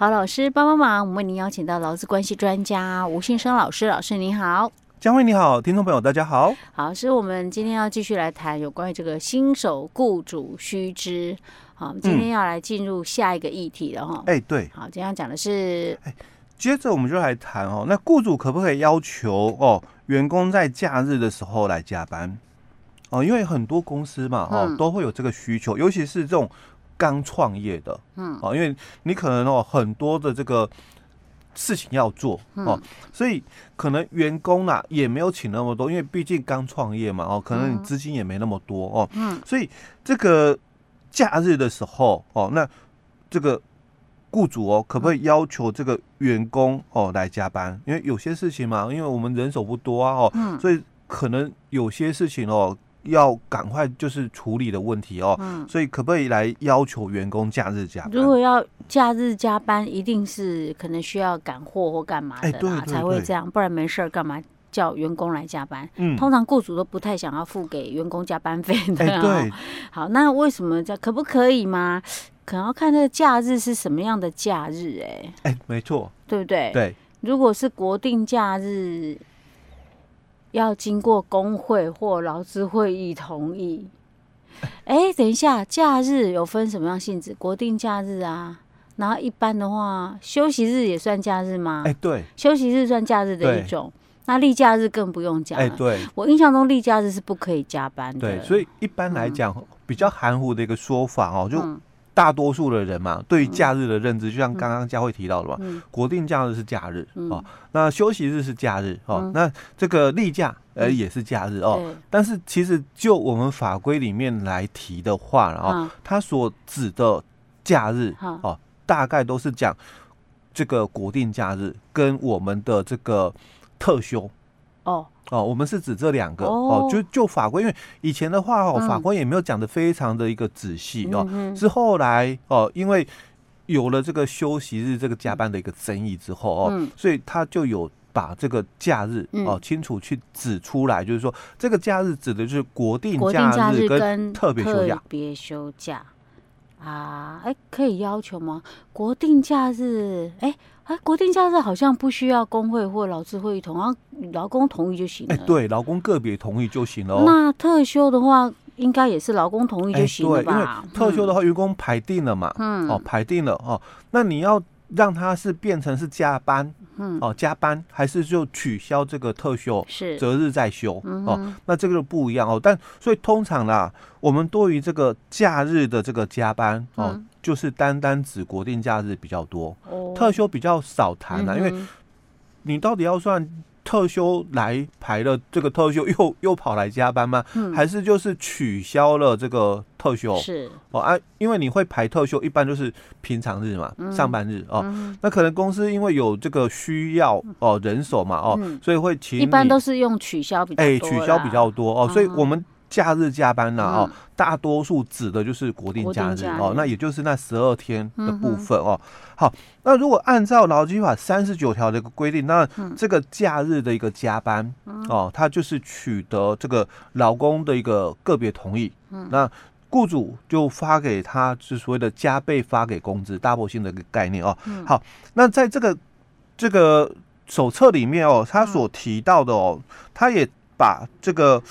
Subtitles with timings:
[0.00, 4.70] 好，老师帮帮忙，我们为您邀请到劳资关系专家吴信生老师，老师您好。
[5.00, 6.54] 江慧你好，听众朋友大家好。
[6.70, 11.36] 好，是我们今天要继续来谈有关于这个新手雇主须知。
[11.74, 14.22] 好，我们今天要来进入下一个议题了哈。
[14.26, 14.70] 哎、嗯，对。
[14.72, 16.14] 好，今天要讲的是，哎，
[16.56, 22.38] 接着我们就来谈哦，那雇主可不可以要求哦员工在假日的时候来加班？
[23.10, 26.48] 哦，因为很多公司嘛，哦都会有这个需求，尤其是这种
[26.98, 30.68] 刚创业的，嗯，哦，因为你可能哦很多的这个。
[31.54, 32.80] 事情要做哦，
[33.12, 33.42] 所以
[33.74, 39.68] 可能员工呐也没有请那么多，因为毕竟刚创业嘛哦，可能你资金也没那么多哦，嗯，所以
[40.04, 40.56] 这个
[41.10, 42.68] 假日的时候哦，那
[43.28, 43.60] 这个
[44.30, 47.80] 雇主哦，可不可以要求这个员工哦来加班？
[47.86, 52.78] 因为有些事情嘛，因为我们人手不多啊哦，所以可能有些事情哦。
[53.02, 58.10] 要赶快就是处理的问题哦，嗯，所以可不可以来要求员工假日加班？
[58.12, 65.88] 如果要假日加班，一定是可能需要赶货或干嘛的啦，欸、对对对才会这样，不然没事儿干嘛叫员工来加班？
[65.96, 69.06] 嗯，通常雇主都不太想要付给员工加班费的。
[69.06, 69.52] 欸、对，
[69.90, 72.02] 好，那为什么这可不可以吗？
[72.44, 76.70] 可能要看那个假日是什么样的假日，哎，哎，没错，对不对？
[76.72, 79.16] 对，如果是国定假日。
[80.52, 83.86] 要经过工会或劳资会议同意。
[84.84, 87.34] 哎，等一下，假日有分什么样性质？
[87.34, 88.60] 国定假日啊，
[88.96, 91.84] 然后一般的话，休息日也算假日吗？
[91.86, 93.92] 哎，对，休息日算假日的一种。
[94.26, 95.64] 那例假日更不用讲了。
[95.64, 98.20] 哎，对，我印象中例假日是不可以加班的。
[98.20, 101.62] 对，所以一般来讲，嗯、比较含糊的一个说法哦，就。
[102.18, 111.78] 嗯大多数的人嘛，对于假日的认知，就像刚刚佳慧提到的嘛，嗯、国定假日是假日、嗯、哦，那休息日是假日哦，嗯、那这个例假呃也是假日哦。
[111.78, 117.22] 嗯、但是其实就我们法规里面来提的话，然后、哦、它所指的
[117.62, 119.72] 假日哦，大概都是讲
[120.52, 123.32] 这个国定假日跟我们的这个
[123.78, 124.28] 特休
[124.88, 125.06] 哦。
[125.30, 133.06] 哦，我们是指这两个哦，哦，就就法规，因为以前的话哦，法官也没有讲的非常的一个仔细哦，是后来哦，因为
[133.66, 146.02] 有了这个休息日这个加班的一个争议之后哦，嗯、所以他就有把这个假日哦清楚去指出来，嗯、就是说这个假日指的就是国定假日跟特别休假，特别休假
[146.82, 148.62] 啊，哎，可以要求吗？
[148.92, 150.54] 国定假日，哎。
[150.88, 153.94] 哎，国定假日好像不需要工会或劳资会议同啊，
[154.32, 155.34] 劳工同意就行了。
[155.34, 157.22] 哎，对，劳工个别同意就行了。
[157.26, 160.54] 那特休的话，应该也是劳工同意就行了吧？
[160.54, 162.50] 对，因为特休的话，员工排定了嘛。
[162.58, 162.88] 嗯。
[162.88, 163.78] 哦，排定了哦。
[164.12, 164.58] 那你要
[164.94, 171.54] 让他是变成是加班，嗯，哦，加班还是就取消这个特休，是择日再休哦。
[171.66, 172.60] 那这个就不一样哦。
[172.62, 177.20] 但所以通常啦，我们对于这个假日的这个加班哦。
[177.40, 179.74] 就是单单指国定假日比较多，
[180.14, 181.72] 特休比较少谈啊，因为
[182.62, 183.48] 你到底要算
[183.88, 187.42] 特休来排了这个特休， 又又跑来加班吗？
[187.74, 190.36] 还是就是取消了这个特休？
[190.36, 194.84] 是哦啊，因为你会排特休，一般就是平常日嘛，上班日哦。
[195.22, 199.40] 那可能公司因为有这个需要哦，人手嘛哦，所以会请。
[199.40, 200.84] 一般都是用取消比较多。
[200.84, 202.62] 哎，取消比较多哦，所以我们。
[202.88, 203.82] 假日加班呢？
[203.82, 208.98] 哦，大多数指的就是国定假日哦，那也就是那十二天的部分哦。
[209.36, 212.66] 好，那如果按照劳基法三十九条的一个规定，那
[212.96, 214.74] 这个假日的一个加班
[215.08, 218.90] 哦，它就是取得这个劳工的一个个别同意，
[219.30, 219.50] 那
[219.90, 224.56] 雇主就发给他，是所谓的加倍发给工资 double 性的一个概念哦。
[224.86, 225.02] 好，
[225.34, 225.96] 那在这个
[226.56, 227.10] 这个
[227.46, 229.80] 手册里面哦，他所提到的哦，
[230.14, 231.62] 他也把这个。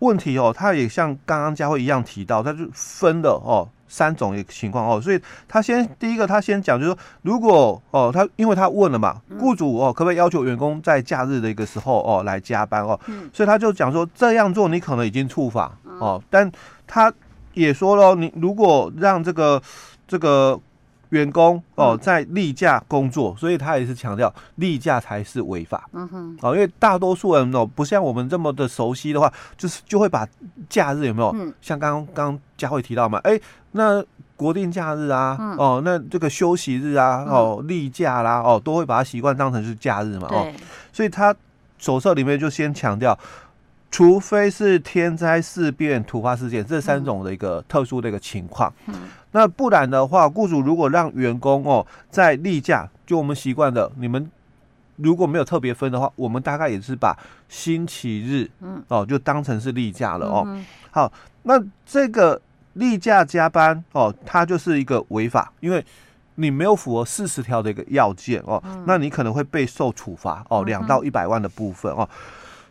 [0.00, 12.98] 问题哦，他也像刚刚佳慧一样提到，他就分了哦三种情况哦，所以他先第一个他先讲就是说，如果哦他因为他问了嘛，雇主哦可不可以要求员工在假日的一个时候哦来加班哦，
[13.32, 16.50] 所以他就讲说这样做你可能已经触法哦，但
[16.86, 17.12] 他
[17.54, 19.62] 也说了，你如果让这个
[20.06, 20.60] 这个。
[21.10, 25.88] 员工哦，在例假工作，所以他也是强调例假才是违法。
[25.92, 30.26] 嗯哼，哦，因为大多数人哦，不像我们这么的熟悉的话，就是就会把
[30.68, 31.30] 假日有没有？
[31.34, 33.38] 嗯，像刚刚刚佳慧提到嘛，哎，
[33.72, 34.02] 那
[34.36, 40.28] 国定假日啊，哦，那这个休息日啊，哦，例假啦，哦，都会把它习惯当成是假日嘛。
[40.30, 40.46] 哦，
[40.92, 41.34] 所以他
[41.78, 43.18] 手册里面就先强调，
[43.90, 48.72] 除非是天灾事变、突发事件这三种的一个特殊的一个情况。
[48.86, 48.94] 嗯。
[49.32, 54.30] 那不然的话，雇主如果让员工哦在例假，就我们习惯的，你们
[54.96, 57.16] 如果没有特别分的话，我们大概也是把
[57.48, 60.42] 星期日，嗯，哦就当成是例假了哦。
[60.46, 61.12] 嗯、好，
[61.44, 62.40] 那这个
[62.74, 65.84] 例假加班哦，它就是一个违法，因为
[66.34, 72.08] 你没有符合四十条的一个要件哦，嗯、那你可能会被受处罚哦，两到一百万的部分哦。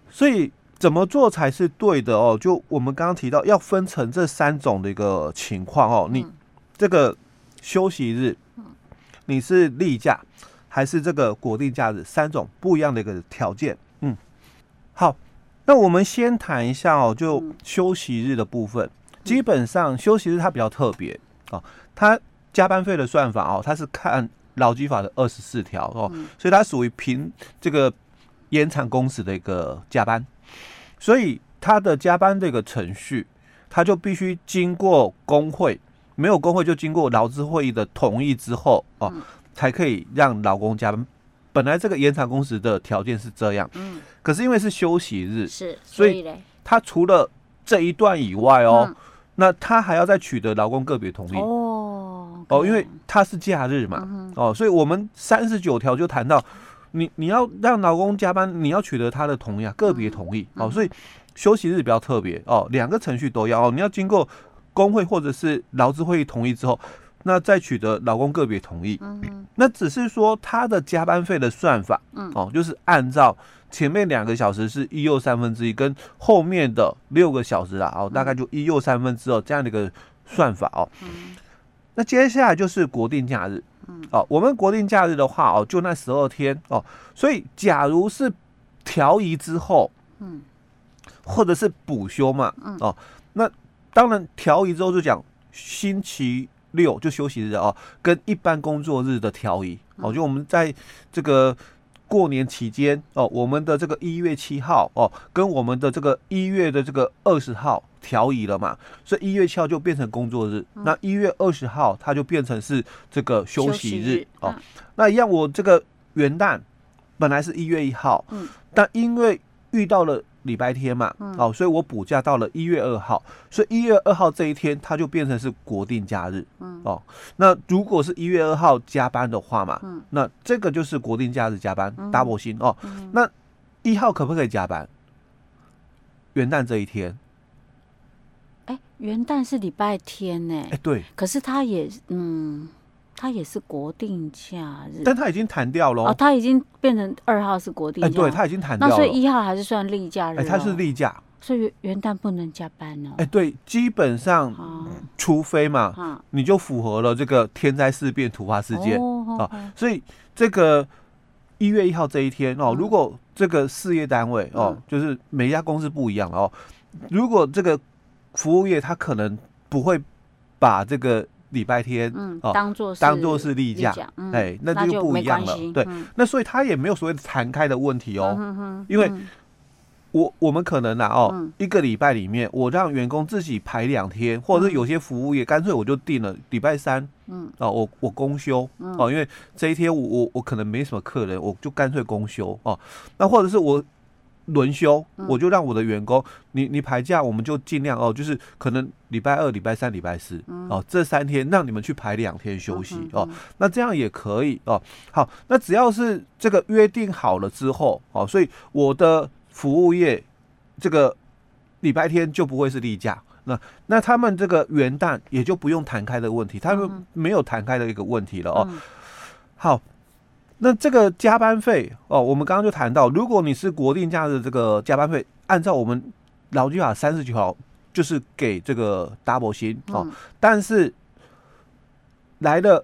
[0.10, 2.38] 所以怎么做才是对的哦？
[2.40, 6.08] 就我们刚刚提到，要分成这三种的一个情况哦。
[6.10, 6.26] 你
[6.78, 7.16] 这个
[7.62, 8.38] 休息日，
[9.26, 10.22] 你是例假
[10.70, 12.02] 还是这个国定假日？
[12.06, 13.78] 三种不一样的一个条件。
[14.00, 14.16] 嗯，
[14.94, 15.14] 好，
[15.66, 18.90] 那我们先谈一下哦，就休息日的部分。
[19.26, 21.20] 基本上休息日它比较特别
[21.52, 21.62] 哦，
[21.94, 22.18] 它
[22.54, 27.30] 加班费的算法哦，它是看劳基法的二十四条哦，所以它属于平
[27.60, 27.94] 这个。
[28.52, 30.26] 延长工时的一个加班，
[31.00, 33.26] 所以他的加班这个程序，
[33.70, 35.80] 他就必须经过工会，
[36.16, 39.14] 没有工会就经过劳资会议的同意之后哦，
[39.54, 41.06] 才可以让劳工加班。
[41.52, 46.26] 本来这个延长工时的条件是这样，嗯，可是因为是休息日，是，所以
[46.64, 47.30] 他除了
[47.66, 48.94] 这一段以外哦，
[49.36, 51.38] 那他还要再取得劳工个别同意。
[51.38, 56.44] 哦，哦，因为他是假日嘛，哦，所以我们三十九条就谈到。
[56.92, 60.90] 你你要让劳工加班，你要取得他的同意啊，个别同意哦，所以
[61.36, 64.28] 休息日比较特别哦，两个程序都要哦，你要经过
[64.74, 66.80] 工会或者是劳资会议同意之后，
[67.24, 68.98] 那再取得劳工个别同意。
[69.02, 73.38] 嗯，那只是说他的加班费的算法，嗯，哦，就是按照
[73.70, 79.92] 前面两个小时是一又三分之一，跟后面的六个小时啊，哦，大概就一又三分之二这样的一个
[80.26, 80.90] 算法哦。
[81.04, 81.36] 嗯，
[81.96, 83.64] 那接下来就是国定假日。
[84.12, 86.84] 哦，我们国定假日的话，哦，就那十二天哦，
[87.14, 88.32] 所以假如是
[88.84, 89.90] 调移之后，
[90.20, 90.42] 嗯，
[91.24, 92.78] 或者是补休嘛，嗯。
[92.80, 92.96] 哦，
[93.34, 93.50] 那
[93.94, 100.74] 当然调移之后就讲星期六就休息日哦，跟一般工作日的调移哦，就我们在
[101.12, 101.56] 这个
[102.10, 107.82] 过年期间哦，我们的这个一月七号哦，跟我们的这个一月的这个二十号。
[108.02, 114.56] 调移了嘛，所以一月七号就变成工作日，嗯、那一月二十号它就变成是这个休息日，哦。
[114.56, 114.64] 嗯、
[114.96, 115.84] 那一样，我这个
[116.14, 116.58] 元旦
[117.18, 119.40] 本来是一月一号，嗯，但因为
[119.72, 127.02] 遇到了礼拜天嘛，嗯、哦，所以我补假到了一月二号，所以一月二号这一天它就变成是国定假日，嗯，哦。
[127.38, 132.76] 那如果是一月二号加班的话嘛，嗯，那这个就是国定假日加班、嗯、double 薪哦。
[132.82, 133.30] 嗯、那
[133.84, 134.90] 一号可不可以加班？
[136.34, 137.18] 元旦这一天。
[138.66, 140.68] 哎，元旦是礼拜天呢。
[140.72, 141.04] 哎，对。
[141.16, 142.68] 可是他也，嗯，
[143.20, 145.02] 他也是国定假日。
[145.04, 146.04] 但他已经弹掉了。
[146.06, 148.08] 哦，他已经变成二号是国定假。
[148.08, 148.96] 哎，对，他已经弹掉了。
[148.96, 150.38] 那所以一号还是算例假日。
[150.38, 151.14] 哎，他是例假。
[151.42, 153.12] 所以元旦不能加班哦。
[153.18, 154.56] 哎，对，基本上，
[155.18, 158.98] 除非嘛，你就符合了这个天灾事变突发事件
[159.38, 159.50] 啊。
[159.76, 160.02] 所以
[160.34, 160.88] 这个
[161.58, 166.52] 一月一号这一天哦，如果这个事业单位哦，就是每一家公司不一样哦，
[167.10, 167.78] 如果这个。
[168.36, 169.36] 服务业他可能
[169.70, 170.00] 不会
[170.60, 173.94] 把这个礼拜天嗯当做当做是例假，
[174.34, 175.58] 哎，那就不一样了。
[175.74, 179.12] 对，那所以他也没有所谓的弹开的问题哦，因为
[180.12, 187.52] 我我们可能啊哦一个礼拜里面我让员工自己排两天，或者是有些服务业干脆我就定了礼拜三，嗯。
[187.58, 192.80] 哦我我公休哦，因为这一天我我我可能没什么客人，我就干脆公休哦，
[193.18, 193.84] 那或者是我。
[194.54, 196.24] 轮休，我就让我的员工，
[196.54, 204.82] 你你排假，我们就尽量哦，就是可能礼拜二、礼拜三、礼拜四哦，这三天让你们去排两天休息哦，那这样也可以哦。
[205.12, 210.24] 好，那只要是这个约定好了之后哦，所以我的服务业
[210.80, 211.16] 这个
[211.82, 218.68] 礼拜天就不会是例假，那那他们这个元旦也就不用弹开的问题，他们没有弹开的一个问题了哦。
[219.56, 219.82] 好。
[220.62, 226.12] 那这个加班费哦，我们刚刚就谈到，如果你是国定假日这个加班费，按照我们
[226.52, 227.56] 劳基法三十九条，
[227.94, 230.04] 就是给这个 double 薪哦。
[230.06, 230.94] 嗯、但是
[232.40, 232.84] 来了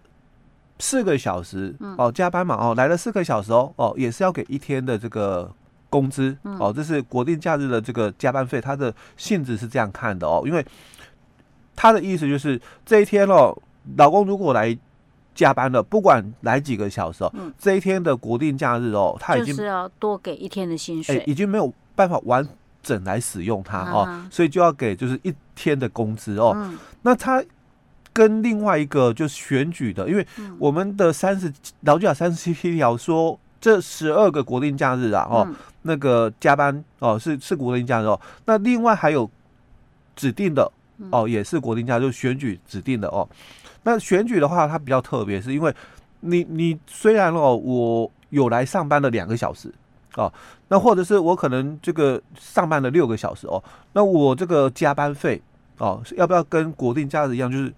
[0.80, 5.52] 四个小时哦，加班嘛哦，来了四个小时哦哦，也是要给一天的这个
[5.90, 6.72] 工资哦。
[6.74, 10.66] 这是国定假日的这个加班费，它的性质是这样看的哦，因为
[11.76, 13.54] 他的意思就是这一天哦，
[13.98, 14.78] 老公如果来。
[15.36, 22.48] 加班了，不管来几个小时哦，嗯、这一天的国定假日哦，他已经就是要多给一天的薪水，欸，已经没有办法完
[22.82, 26.54] 整来使用它哦，啊、所以就要给就是一天的工资哦。
[26.56, 27.44] 嗯、那他
[28.14, 30.26] 跟另外一个就是选举的，因为
[30.58, 31.52] 我们的三十
[31.82, 39.30] 劳基法三十七条说，这十二个国定假日啊哦，嗯、那个加班哦是是国定假日哦，那另外还有
[40.16, 40.72] 指定的
[41.12, 43.28] 哦，也是国定假日，就是选举指定的哦。
[43.86, 45.74] 那选举的话，它比较特别，是因为
[46.20, 49.72] 你你虽然哦，我有来上班的两个小时
[50.16, 50.32] 哦，
[50.68, 53.64] 那或者是我可能这个上班了六个小时哦，
[53.94, 55.42] 那我这个加班费
[55.78, 57.72] 哦，要不要跟国定假日一样，就是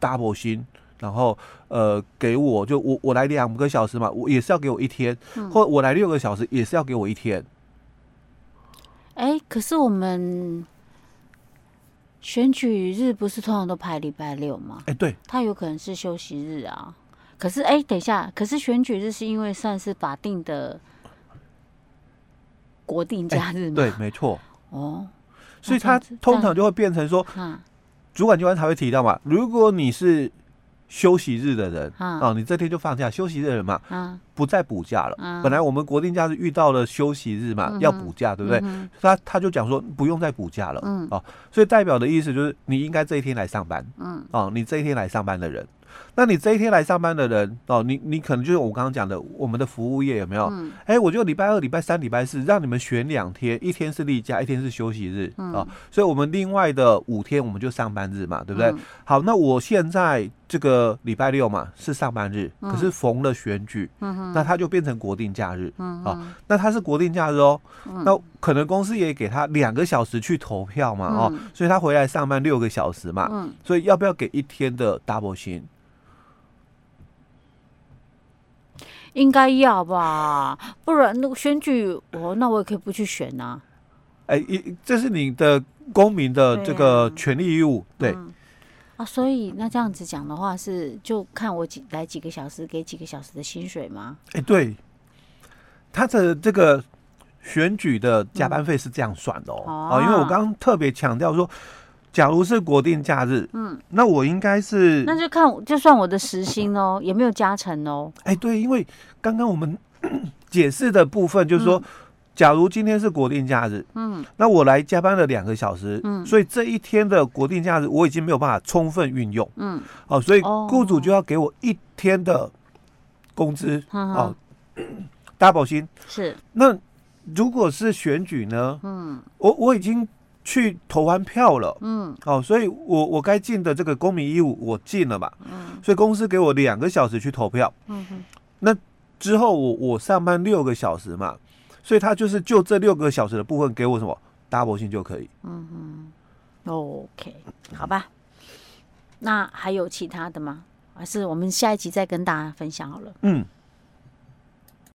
[0.00, 0.66] double 薪
[0.98, 1.36] 然后
[1.68, 7.44] 呃给我就我我来两个小时嘛，我也是要给我一天，嗯、或我来六个小时也是要给我一天。
[9.14, 10.66] 哎，可是我们
[12.24, 14.82] 选举日不是通常都排礼拜六吗？
[14.86, 16.94] 哎，对，他有可能是休息日啊。
[17.36, 20.80] 可是哎，等一下，可是选举日是因为算是法定的
[22.86, 23.76] 国定假日吗？
[23.76, 24.40] 对，没错。
[24.70, 25.06] 哦，
[25.60, 27.24] 所以他通常就会变成说，
[28.14, 30.32] 主管机关才会提到嘛，如果你是。
[30.94, 35.16] 休息日的人啊、哦，你这天就放假，休息日的人嘛，啊、不再补假了。
[35.18, 38.60] 啊、本来我们国定假日遇到了休息日嘛，嗯、要补假，对不对？
[38.62, 40.80] 嗯、他他就讲说不用再补假了。
[40.84, 41.20] 嗯，哦，
[41.50, 43.84] 所以代表的意思就是你应该这一天来上班。
[43.98, 45.66] 嗯，哦，你这一天来上班的人。
[46.16, 50.44] 那你这一天来上班的人哦，你你可能就是我刚刚讲的我们的服务业有没有？
[50.44, 55.66] 哎、嗯欸，我就礼拜二、礼拜三、礼拜四让你们选两天，一天是例假，一天是休息日哦。
[55.90, 58.70] 所以我们另外的五天我们就上班日嘛，对不对？
[58.70, 65.72] 嗯、好，那我现在这个礼拜六嘛是上班日，嗯、可是逢了选举，嗯、那他就变成国定假日。
[65.78, 66.32] 啊。
[66.46, 75.60] 那他是国定假日哦，嗯、那可能公司也给他两个小时去投票嘛，哦，嗯、所以他回来上班六个小时嘛，嗯、所以要不要给一天的 double 薪？
[79.14, 83.62] 应该要吧，不然那个选举，我那我也可以不去选呐、啊。
[84.26, 85.60] 哎，一这是你的
[85.92, 88.32] 公民的这个权利义务，对，啊，对、嗯、
[88.96, 89.04] 啊。
[89.04, 94.16] 所以那这样子讲的话，是就看我几来几个小时，给几个小时的薪水吗？
[94.32, 94.74] 哎，对，
[95.92, 96.82] 他的这个
[97.42, 100.00] 选举的加班费是这样算的哦。
[100.02, 101.48] 因为我刚刚特别强调说。
[102.14, 108.12] 假如是国定假日，嗯，那我应该是那就看就算我的时薪哦，也没有加成哦。
[108.18, 108.86] 哎、欸，对，因为
[109.20, 109.76] 刚刚我们
[110.48, 111.84] 解释的部分就是说，嗯、
[112.34, 122.50] 假如今天是国定假日，嗯，那我来加班了两个小时，嗯，所以这一天的国定假日我已经没有办法充分运用，嗯，哦，所以雇主就要给我一天的
[123.34, 124.34] 工资，哦
[125.38, 125.86] ，double 薪。
[126.08, 126.36] 是。
[126.52, 126.76] 那
[127.34, 128.80] 如果是选举呢？
[128.82, 130.06] 嗯，我我已经。
[130.46, 138.22] 去投完票了，嗯，哦，所以我我该尽的这个公民义务我尽了嘛，嗯，所以公司给我两个小时去投票，嗯哼，
[138.58, 138.76] 那
[139.18, 141.34] 之后我我上班六个小时嘛，
[141.84, 144.18] 所以他就是就这六个小时的部分给我什么
[144.50, 145.68] ？double 性就可以，嗯
[146.64, 147.36] 哼，OK，
[147.74, 148.06] 好吧，
[149.18, 150.64] 那还有其他的吗？
[150.94, 153.44] 还是我们下一集再跟大家分享好了，嗯。